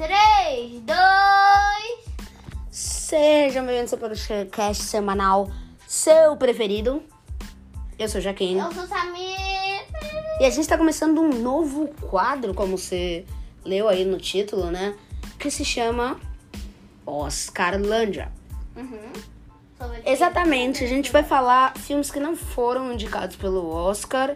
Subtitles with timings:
[0.00, 0.96] 3, 2.
[2.70, 5.50] Sejam bem-vindos ao podcast semanal
[5.86, 7.02] seu preferido.
[7.98, 8.58] Eu sou Jaquim.
[8.58, 9.84] Eu sou Samir.
[10.40, 13.26] E a gente tá começando um novo quadro, como você
[13.62, 14.96] leu aí no título, né?
[15.38, 16.18] Que se chama
[17.04, 18.32] Oscarlândia.
[18.74, 19.12] Uhum.
[19.78, 24.32] Sobre Exatamente, a gente vai falar filmes que não foram indicados pelo Oscar.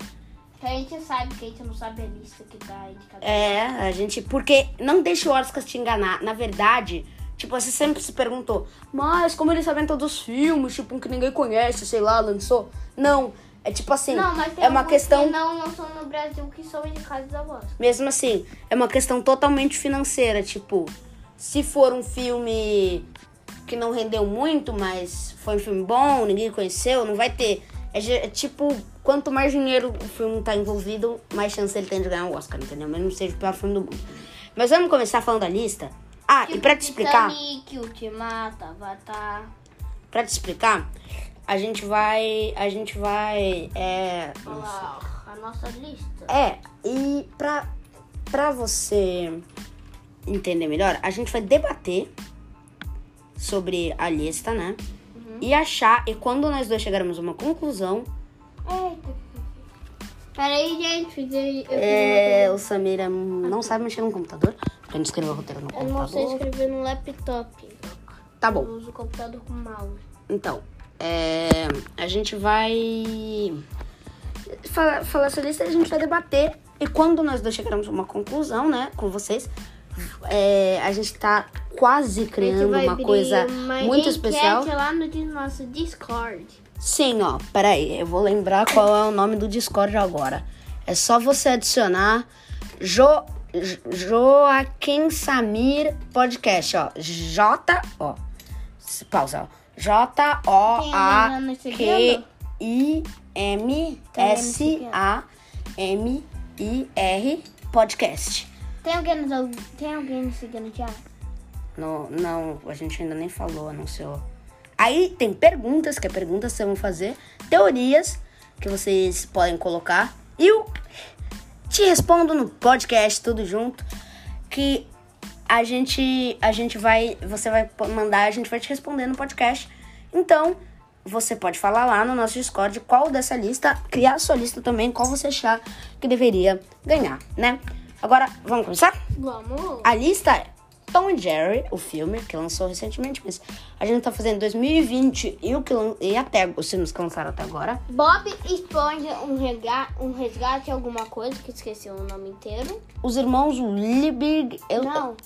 [0.65, 3.23] Que a gente sabe que a gente não sabe a lista que tá indicada.
[3.23, 4.23] É, a gente.
[4.23, 6.23] Porque não deixa o Oscar te enganar.
[6.23, 7.05] Na verdade,
[7.37, 11.07] tipo, você sempre se perguntou, mas como eles sabem todos os filmes, tipo, um que
[11.07, 12.71] ninguém conhece, sei lá, lançou.
[12.97, 13.35] Não.
[13.63, 15.25] É tipo assim, Não, mas tem é uma questão.
[15.25, 17.71] que não lançou no Brasil que são indicados ao Oscar.
[17.79, 20.43] Mesmo assim, é uma questão totalmente financeira.
[20.43, 20.87] Tipo,
[21.37, 23.05] se for um filme
[23.67, 27.63] que não rendeu muito, mas foi um filme bom, ninguém conheceu, não vai ter.
[27.93, 32.09] É, é tipo, quanto mais dinheiro o filme tá envolvido, mais chance ele tem de
[32.09, 32.89] ganhar o Oscar, entendeu?
[32.89, 33.97] Mesmo que seja o pior filme do mundo.
[34.57, 35.91] Mas vamos começar falando da lista?
[36.27, 39.49] Ah, e pra te explicar, Titanic, Ultimato, Avatar.
[40.11, 40.91] pra te explicar,
[41.47, 42.55] a gente vai.
[42.57, 43.71] A gente vai.
[43.75, 44.33] É.
[44.47, 46.25] Lá, a nossa lista.
[46.27, 47.69] É, e pra,
[48.31, 49.39] pra você
[50.27, 52.11] entender melhor, a gente vai debater
[53.37, 54.75] sobre a lista, né?
[55.43, 58.05] E achar, e quando nós dois chegarmos a uma conclusão.
[60.35, 61.21] Peraí, gente.
[61.21, 65.61] Eu, eu, é, o Samira não sabe mexer no computador, porque não escreveu o roteiro
[65.61, 66.49] no eu não sei computador.
[66.49, 67.69] escrever no laptop.
[68.41, 70.01] Tá Eu bom, uso o computador com mouse.
[70.29, 70.61] então,
[70.99, 71.49] é,
[71.97, 73.55] a gente vai
[74.65, 76.59] falar, falar essa lista e a gente vai debater.
[76.81, 79.49] E quando nós dois chegarmos a uma conclusão, né, com vocês,
[80.25, 81.47] é, a gente tá
[81.79, 83.47] quase criando uma coisa
[83.85, 84.65] muito especial.
[84.65, 86.47] lá no nosso Discord.
[86.79, 90.45] Sim, ó, peraí, eu vou lembrar qual é o nome do Discord agora.
[90.87, 92.27] É só você adicionar
[92.81, 93.07] jo,
[93.55, 96.91] Jo- Joaquim Samir Podcast, ó.
[96.97, 98.15] J, ó.
[99.11, 99.65] Pausa, ó.
[99.77, 101.41] J O A
[101.77, 102.25] Q
[102.61, 103.03] I
[103.35, 105.23] M S A
[105.77, 106.25] M
[106.59, 108.47] I R Podcast.
[108.83, 110.87] Tem alguém nos, tem alguém nos seguindo já?
[111.77, 114.23] No, não, a gente ainda nem falou, anunciou.
[114.77, 117.17] Aí tem perguntas, que é perguntas que vocês vão fazer,
[117.49, 118.19] teorias
[118.61, 120.15] que vocês podem colocar.
[120.39, 120.67] E eu
[121.69, 123.85] te respondo no podcast, tudo junto.
[124.49, 124.87] Que
[125.49, 129.69] a gente, a gente vai, você vai mandar, a gente vai te responder no podcast.
[130.13, 130.57] Então,
[131.05, 134.91] você pode falar lá no nosso Discord qual dessa lista, criar a sua lista também,
[134.91, 135.61] qual você achar
[136.01, 137.59] que deveria ganhar, né?
[138.01, 138.93] Agora, vamos começar?
[139.19, 139.81] Vamos.
[139.85, 140.47] A lista é
[140.95, 143.41] Tom e Jerry, o filme que lançou recentemente, mas
[143.81, 147.43] a gente tá fazendo 2020 e, o que, e até os filmes que lançaram até
[147.43, 147.83] agora.
[147.89, 152.81] Bob Esponja, um, rega, um resgate, alguma coisa, que esqueci o nome inteiro.
[153.03, 155.17] Os irmãos Liebig, eu, Não.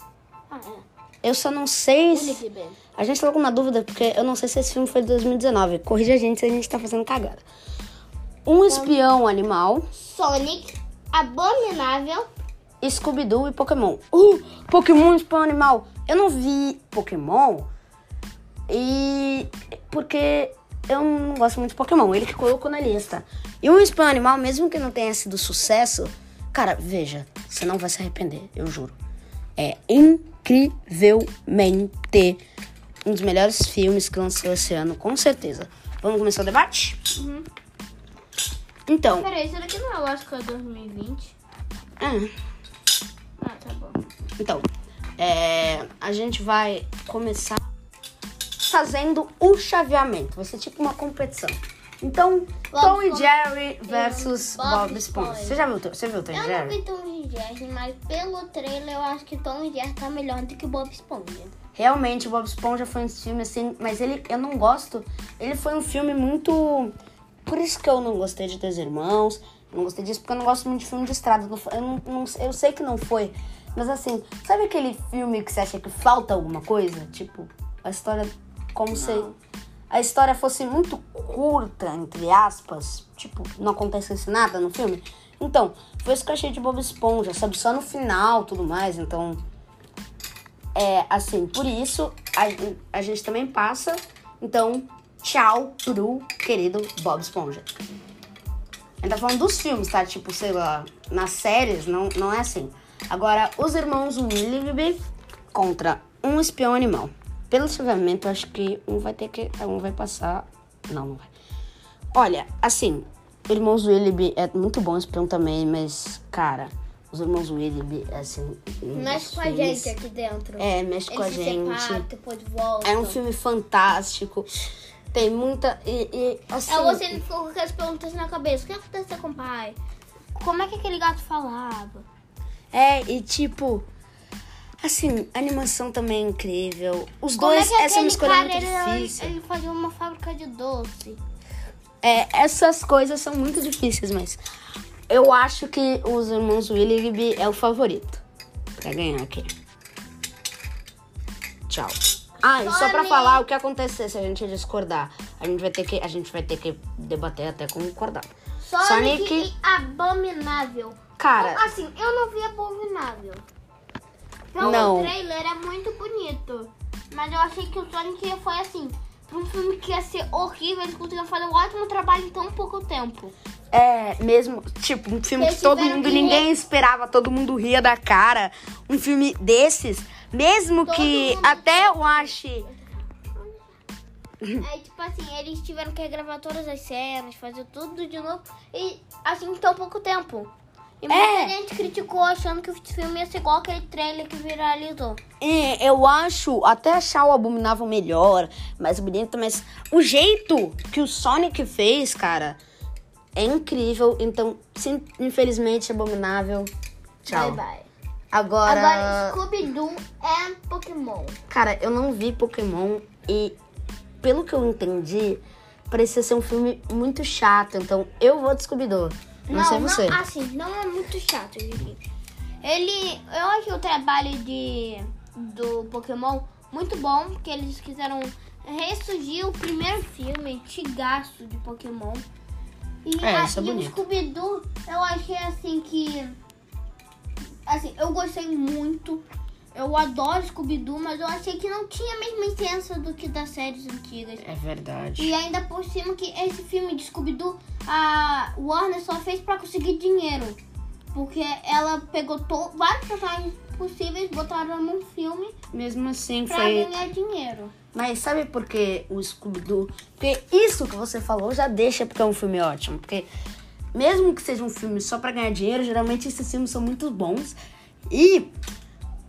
[0.51, 0.59] Ah,
[1.23, 1.29] é.
[1.29, 2.51] eu só não sei se...
[2.97, 5.09] A gente tá com uma dúvida, porque eu não sei se esse filme foi de
[5.09, 5.81] 2019.
[5.81, 7.41] Corrija a gente se a gente tá fazendo cagada.
[8.47, 10.73] Um espião animal, Sonic,
[11.13, 12.38] Abominável.
[12.89, 13.97] Scooby-Doo e Pokémon.
[14.13, 15.89] Uh, Pokémon espião animal.
[16.07, 17.61] Eu não vi Pokémon
[18.69, 19.47] e...
[19.91, 20.51] Porque
[20.89, 22.15] eu não gosto muito de Pokémon.
[22.15, 23.25] Ele que colocou na lista.
[23.63, 26.09] E um espião animal, mesmo que não tenha sido sucesso...
[26.53, 27.27] Cara, veja.
[27.49, 28.93] Você não vai se arrepender, eu juro.
[29.57, 31.91] É incrivelmente
[33.07, 35.69] um dos melhores filmes que lançou esse ano, com certeza.
[36.03, 37.01] Vamos começar o debate?
[38.89, 41.37] Então, Peraí, isso daqui não é o Oscar 2020?
[42.01, 42.29] ah, Ah, tá bom.
[44.39, 44.61] Então,
[45.17, 47.57] é, a gente vai começar
[48.71, 50.37] fazendo o chaveamento.
[50.37, 51.49] Vai ser tipo uma competição.
[52.01, 55.35] Então, Tom e Jerry versus Bob Bob Esponja.
[55.35, 56.77] Você já viu, você viu Tom e Eu não Jerry?
[56.77, 60.43] vi Tom e Jerry, mas pelo trailer eu acho que Tom e Jerry tá melhor
[60.43, 61.43] do que Bob Esponja.
[61.73, 65.05] Realmente, Bob Esponja foi um filme assim, mas ele, eu não gosto.
[65.41, 66.93] Ele foi um filme muito.
[67.45, 69.41] Por isso que eu não gostei de Dois Irmãos.
[69.73, 71.49] Eu não gostei disso porque eu não gosto muito de filme de estrada.
[71.73, 73.33] Eu, não, não- eu sei que não foi.
[73.77, 77.07] Mas assim, sabe aquele filme que você acha que falta alguma coisa?
[77.13, 77.49] Tipo,
[77.83, 78.29] a história.
[78.75, 79.11] Como se
[79.91, 83.07] a história fosse muito curta, entre aspas.
[83.17, 85.03] Tipo, não acontecesse nada no filme.
[85.41, 85.73] Então,
[86.05, 87.57] foi isso que eu achei de Bob Esponja, sabe?
[87.57, 88.99] Só no final tudo mais.
[88.99, 89.37] Então.
[90.75, 93.97] É, assim, por isso a, a gente também passa.
[94.41, 94.85] Então,
[95.23, 97.65] tchau pro querido Bob Esponja.
[98.99, 100.05] A gente tá falando dos filmes, tá?
[100.05, 102.71] Tipo, sei lá, nas séries não, não é assim.
[103.11, 105.01] Agora, os irmãos Willoughby
[105.53, 107.09] contra um espião animal.
[107.49, 109.51] Pelo chaveamento, acho que um vai ter que.
[109.63, 110.47] Um vai passar.
[110.91, 111.27] Não, não vai.
[112.15, 113.05] Olha, assim,
[113.49, 116.69] Irmãos Willoughby é muito bom espião também, mas, cara,
[117.11, 117.87] Os irmãos William,
[118.21, 118.59] assim.
[118.83, 120.59] Mexe com a filmes- gente aqui dentro.
[120.61, 121.81] É, mexe com a Eles se gente.
[121.81, 122.93] separam, depois voltam.
[122.93, 124.45] É um filme fantástico.
[125.11, 125.81] Tem muita.
[125.87, 126.75] E, e, assim.
[126.75, 128.65] É você ficou com aquelas perguntas na cabeça.
[128.65, 129.75] O que aconteceu com o pai?
[130.45, 132.05] Como é que aquele gato falava?
[132.73, 133.83] É, e tipo.
[134.83, 137.09] Assim, a animação também é incrível.
[137.21, 139.25] Os Como dois, é que essa é escolha cara, muito ele, difícil.
[139.29, 141.17] ele fazia uma fábrica de doce.
[142.01, 144.39] É, essas coisas são muito difíceis, mas
[145.09, 148.23] eu acho que os irmãos William é o favorito
[148.77, 149.43] pra ganhar aqui.
[151.69, 151.89] Tchau.
[152.41, 155.11] Ah, e só pra falar o que acontecer se a gente discordar.
[155.41, 158.25] A gente vai ter que, a gente vai ter que debater até concordar.
[158.61, 160.95] Sonic, Sonic- Abominável.
[161.19, 163.35] Cara, Então, Assim, eu não vi Abominável.
[164.53, 165.01] Pelo Não.
[165.03, 166.73] trailer é muito bonito.
[167.15, 168.89] Mas eu achei que o Sonic foi assim.
[169.27, 172.51] Pra um filme que ia ser horrível, eles conseguiram fazer um ótimo trabalho em tão
[172.53, 173.31] pouco tempo.
[173.71, 177.55] é mesmo, tipo, um filme Eles que todo mundo, que ninguém re- esperava, todo mundo
[177.57, 178.51] ria da cara.
[178.89, 179.99] Um filme desses,
[180.33, 182.65] mesmo Todo que até eu ache
[184.41, 188.41] É tipo assim, eles tiveram que regravar todas as cenas, fazer tudo de novo.
[188.73, 190.51] E assim, em tão pouco tempo.
[191.01, 191.49] E muita É.
[191.49, 195.15] gente criticou achando que o filme ia ser igual aquele trailer que viralizou.
[195.41, 198.49] É, eu acho, até achar o Abominável melhor,
[198.79, 199.63] mais bonito, mas
[199.93, 202.57] o jeito que o Sonic fez, cara,
[203.37, 204.17] é incrível.
[204.19, 206.65] Então, sim, infelizmente, Abominável.
[207.23, 207.53] Tchau.
[207.53, 207.81] Bye bye.
[208.33, 209.93] Agora, Agora, Scooby-Doo
[210.23, 211.25] é Pokémon.
[211.49, 212.99] cara, eu não vi Pokémon
[213.29, 213.55] e,
[214.21, 215.39] pelo que eu entendi,
[215.91, 217.77] parecia ser um filme muito chato.
[217.79, 219.09] Então, eu vou de Scooby-Doo.
[219.57, 220.09] Não, sei você.
[220.13, 221.97] assim, não é muito chato, eu diria.
[222.63, 224.97] Ele, eu acho o trabalho de
[225.37, 226.41] do Pokémon
[226.73, 228.21] muito bom, porque eles quiseram
[228.65, 232.13] ressurgir o primeiro filme antigaço de Pokémon.
[233.07, 233.91] E, É, a- isso é e o bonito.
[233.93, 236.29] Scooby-Doo, eu achei assim que.
[237.65, 239.23] Assim, eu gostei muito.
[239.79, 243.49] Eu adoro Scooby-Doo, mas eu achei que não tinha a mesma essência do que das
[243.51, 244.41] séries antigas.
[244.45, 245.23] É verdade.
[245.23, 249.97] E ainda por cima que esse filme de Scooby-Doo, a Warner só fez pra conseguir
[249.99, 250.45] dinheiro.
[251.15, 256.85] Porque ela pegou to- vários personagens possíveis, botaram num filme Mesmo assim, pra foi.
[256.85, 257.73] ganhar dinheiro.
[257.95, 259.89] Mas sabe por que o Scooby-Doo?
[260.17, 262.99] Porque isso que você falou já deixa porque é um filme ótimo.
[262.99, 263.25] Porque
[263.95, 267.55] mesmo que seja um filme só pra ganhar dinheiro, geralmente esses filmes são muito bons.
[268.11, 268.49] E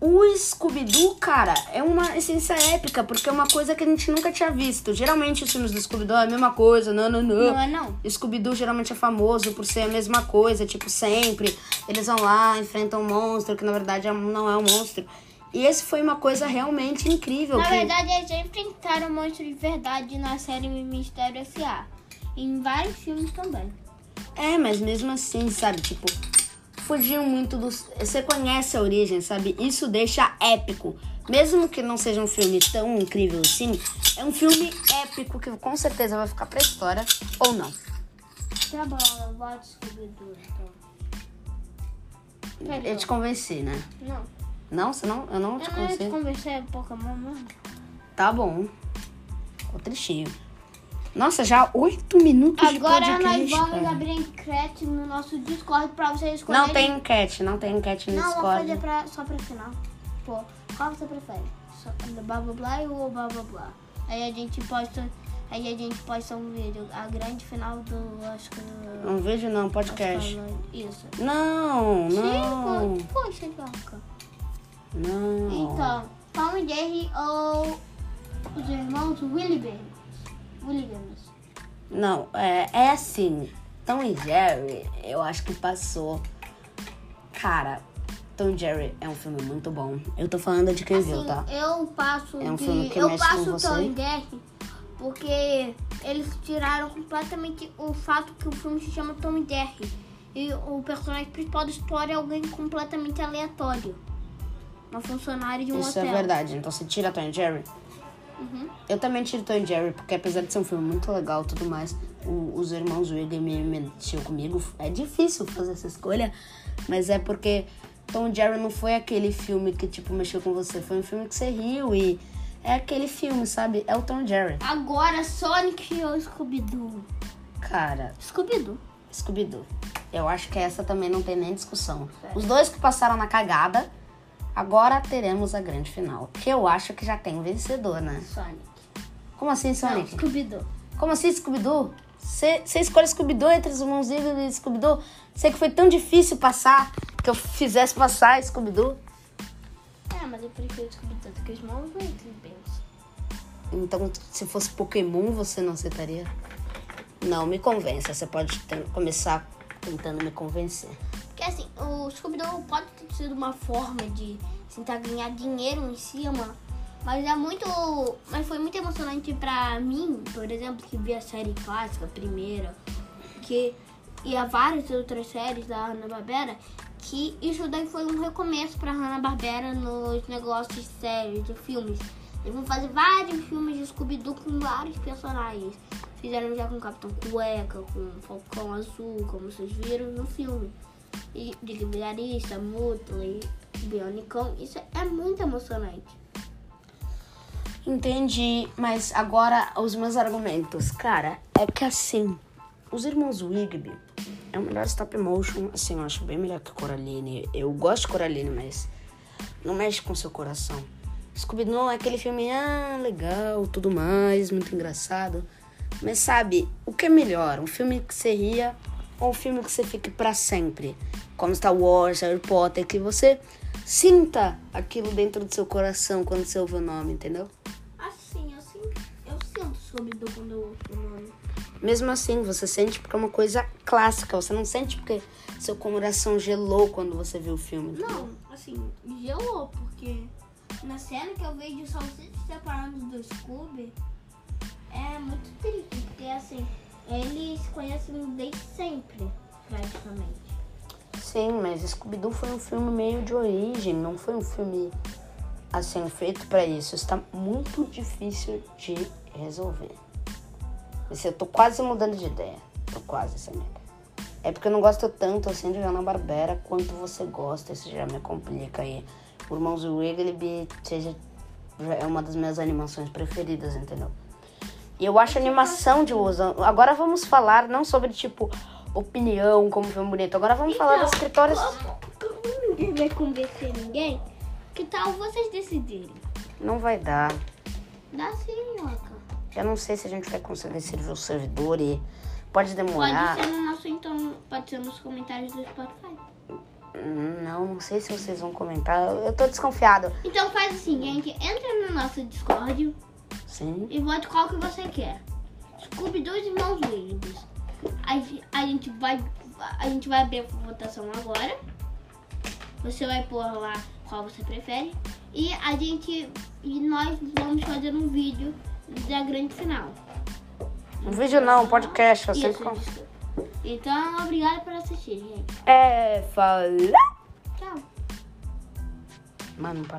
[0.01, 4.31] o Scooby-Doo, cara, é uma essência épica, porque é uma coisa que a gente nunca
[4.31, 4.94] tinha visto.
[4.94, 7.36] Geralmente os filmes do Scooby-Doo é a mesma coisa, não, não, não.
[7.54, 8.00] Não é não?
[8.10, 11.57] Scooby-Doo geralmente é famoso por ser a mesma coisa, tipo, sempre.
[11.88, 15.06] Eles vão lá, enfrentam um monstro, que na verdade é- não é um monstro.
[15.54, 17.57] E esse foi uma coisa realmente incrível.
[17.57, 21.86] Na que- verdade, eles já enfrentaram monstro de verdade na série Mistério S.A.
[22.38, 23.74] Em vários filmes também.
[24.36, 25.81] É, mas mesmo assim, sabe?
[25.81, 26.06] Tipo,
[26.89, 27.86] fugiam muito dos.
[28.00, 29.56] Você conhece a origem, sabe?
[29.59, 30.97] Isso deixa épico.
[31.30, 33.80] Mesmo que não seja um filme tão incrível assim,
[34.18, 37.06] é um filme épico que com certeza vai ficar pra história
[37.39, 37.71] ou não.
[38.71, 40.33] Tá bom, eu vou de Scooby-Doo,
[42.59, 42.81] então.
[42.83, 43.80] Eu te convenci, né?
[44.01, 44.25] Não.
[44.71, 44.92] Não?
[45.31, 46.50] Eu não te Eu não te convenci.
[46.50, 47.45] é Pokémon mesmo.
[48.15, 48.68] Tá bom.
[49.59, 50.27] Ficou tristinho.
[51.15, 53.50] Nossa, já oito minutos Agora de nós podcast.
[53.56, 53.89] vamos cara.
[53.89, 56.68] abrir enquete no nosso Discord pra vocês escolherem.
[56.68, 58.59] Não tem enquete, não tem enquete no Não, vou Discord.
[58.68, 59.71] fazer pra, só pra final.
[60.25, 60.37] Pô,
[60.78, 61.42] qual você prefere?
[61.83, 61.89] Só,
[62.25, 63.68] blá blá blá ou blá blá blá?
[64.07, 65.09] Aí a gente posta.
[65.51, 66.87] Aí a gente posta um vídeo.
[66.94, 68.25] A grande final do.
[68.28, 68.61] Acho que.
[69.07, 70.37] Um vídeo não, podcast.
[70.71, 71.07] que- Isso.
[71.18, 72.97] Não, não.
[72.97, 73.99] Sim, poxa, Joca.
[74.94, 75.73] Não.
[75.73, 77.80] Então, Tom e Jerry ou
[78.56, 79.98] os irmãos Willigans?
[81.89, 83.49] Não, é, é assim.
[83.85, 86.21] Tom e Jerry, eu acho que passou.
[87.33, 87.81] Cara,
[88.37, 89.99] Tom e Jerry é um filme muito bom.
[90.18, 91.45] Eu tô falando de quem viu, Assim, tá?
[91.51, 93.68] eu passo É um de- filme que eu mexe com passo você?
[93.68, 94.42] Tom e Jerry
[94.99, 95.73] porque
[96.04, 99.92] eles tiraram completamente o fato que o filme se chama Tom e Jerry.
[100.35, 103.95] E o personagem principal da história é alguém completamente aleatório.
[104.92, 106.06] Uma funcionária de um Isso hotel.
[106.06, 106.57] é verdade.
[106.57, 107.63] Então você tira Tom e Jerry?
[108.40, 108.69] Uhum.
[108.88, 111.48] Eu também tiro Tom e Jerry, porque apesar de ser um filme muito legal e
[111.48, 114.62] tudo mais, o- os irmãos Wiggum me mexeu comigo.
[114.78, 116.31] É difícil fazer essa escolha,
[116.88, 117.66] mas é porque
[118.12, 120.81] Tom e Jerry não foi aquele filme que, tipo, mexeu com você.
[120.81, 122.19] Foi um filme que você riu e
[122.64, 123.84] é aquele filme, sabe?
[123.88, 124.58] É o Tom e Jerry.
[124.62, 127.04] Agora Sonic ou Scooby-Doo?
[127.62, 128.78] Cara, Scooby-Doo.
[129.12, 129.66] Scooby-Doo.
[130.12, 132.10] Eu acho que essa também não tem nem discussão.
[132.36, 133.92] Os dois que passaram na cagada,
[134.59, 136.30] agora teremos a grande final.
[136.33, 138.21] Que eu acho que já tem um vencedor, né?
[138.33, 138.59] Sonic.
[139.37, 140.11] Como assim, Sonic?
[140.11, 140.66] Scooby-Doo.
[140.97, 141.94] Como assim, Scooby-Doo?
[142.19, 143.80] Você escolhe Scooby-Doo entre os
[144.11, 145.01] Eagle e Scooby-Doo?
[145.33, 146.92] Sei que foi tão difícil passar
[147.23, 148.97] que eu fizesse passar Scooby-Doo.
[150.21, 151.61] É, mas eu prefiro Scooby-Doo do que os
[152.42, 152.81] penso.
[153.71, 156.25] Então, se fosse Pokémon, você não aceitaria?
[157.25, 158.13] Não, me convença.
[158.13, 159.47] Você pode ter- começar
[159.80, 160.89] tentando me convencer.
[161.40, 164.38] Porque assim, o Scooby-Doo pode ter sido uma forma de
[164.76, 166.54] tentar ganhar dinheiro em cima,
[167.06, 167.66] mas é muito.
[168.30, 172.76] Mas foi muito emocionante pra mim, por exemplo, que vi a série clássica, a primeira,
[173.42, 173.74] que
[174.26, 176.58] e há várias outras séries da Hanna-Barbera,
[176.98, 182.00] que isso daí foi um recomeço pra Hanna-Barbera nos negócios de séries, de filmes.
[182.44, 185.74] Eles vão fazer vários filmes de Scooby-Doo com vários personagens.
[186.18, 190.69] Fizeram já com Capitão Cueca, com Falcão Azul, como vocês viram no filme.
[191.33, 193.39] E de Vigarista, Mutley,
[193.83, 194.56] Bionicão.
[194.59, 196.19] Isso é muito emocionante.
[197.85, 200.92] Entendi, mas agora os meus argumentos.
[200.92, 202.37] Cara, é que assim,
[202.92, 203.92] os irmãos Wigby
[204.51, 207.47] é o melhor stop motion, assim, eu acho bem melhor que Coraline.
[207.54, 208.87] Eu gosto de Coraline, mas
[209.63, 210.83] não mexe com seu coração.
[211.37, 215.44] Scooby-Doo é aquele filme, ah, legal, tudo mais, muito engraçado.
[216.01, 217.59] Mas sabe, o que é melhor?
[217.59, 218.75] Um filme que você ria
[219.19, 220.95] ou um filme que você fique pra sempre?
[221.35, 223.40] Como Star Wars, Harry Potter, que você
[223.85, 227.47] sinta aquilo dentro do seu coração quando você ouve o nome, entendeu?
[227.97, 231.33] Assim, eu sinto, eu sinto Scooby-Doo quando eu ouço o nome.
[231.81, 234.35] Mesmo assim, você sente porque é uma coisa clássica.
[234.35, 235.21] Você não sente porque
[235.59, 237.92] seu coração gelou quando você viu o filme.
[237.92, 238.09] entendeu?
[238.09, 240.23] Não, assim, gelou, porque
[240.83, 243.94] na cena que eu vejo só vocês separados do Scooby,
[244.92, 246.68] é muito triste, porque assim,
[247.09, 249.31] eles conhecem desde sempre,
[249.68, 250.49] praticamente.
[251.21, 254.92] Sim, mas Scooby-Doo foi um filme meio de origem, não foi um filme
[255.71, 256.95] assim feito pra isso.
[256.95, 258.95] Está muito difícil de
[259.33, 259.92] resolver.
[261.11, 262.57] Esse eu tô quase mudando de ideia.
[262.94, 263.61] Tô quase, Samir.
[264.44, 267.73] É porque eu não gosto tanto assim de Hanna-Barbera quanto você gosta.
[267.73, 269.06] Isso já me complica aí.
[269.49, 271.16] O Irmãos Wiggly seja,
[271.99, 274.11] é uma das minhas animações preferidas, entendeu?
[274.99, 276.44] E eu acho a animação de uso.
[276.61, 278.51] Agora vamos falar não sobre, tipo,
[278.94, 280.35] opinião, como filme bonito.
[280.35, 281.57] Agora vamos falar das escritoras.
[281.57, 284.21] Como, como ninguém vai convencer ninguém,
[284.73, 286.11] que tal vocês decidirem?
[286.59, 287.31] Não vai dar.
[288.11, 289.18] Dá sim, Loca.
[289.56, 292.01] Eu não sei se a gente vai conseguir servir o servidor e
[292.51, 293.35] pode demorar.
[293.35, 296.18] Pode ser no nosso, então, pode ser nos comentários do Spotify.
[297.44, 299.15] Não, não sei se vocês vão comentar.
[299.15, 300.11] Eu tô desconfiado.
[300.25, 302.94] Então faz o seguinte, entra no nosso Discord
[303.49, 303.87] Sim.
[303.89, 305.21] e vote qual que você quer.
[305.83, 307.47] Scooby-Doo e Irmãos Williams.
[308.03, 309.19] A, a gente vai
[309.79, 311.57] a gente vai abrir a votação agora.
[312.83, 313.73] Você vai pôr lá
[314.07, 314.94] qual você prefere
[315.33, 316.29] e a gente
[316.63, 318.53] e nós vamos fazer um vídeo
[319.09, 319.89] da grande final.
[321.06, 322.25] Um vídeo não, um podcast.
[322.25, 323.09] Sei Isso, desculpa.
[323.63, 325.45] Então, obrigada por assistir, gente.
[325.65, 326.63] É, fala.
[327.57, 327.75] Tchau.
[329.57, 329.98] Mano, para.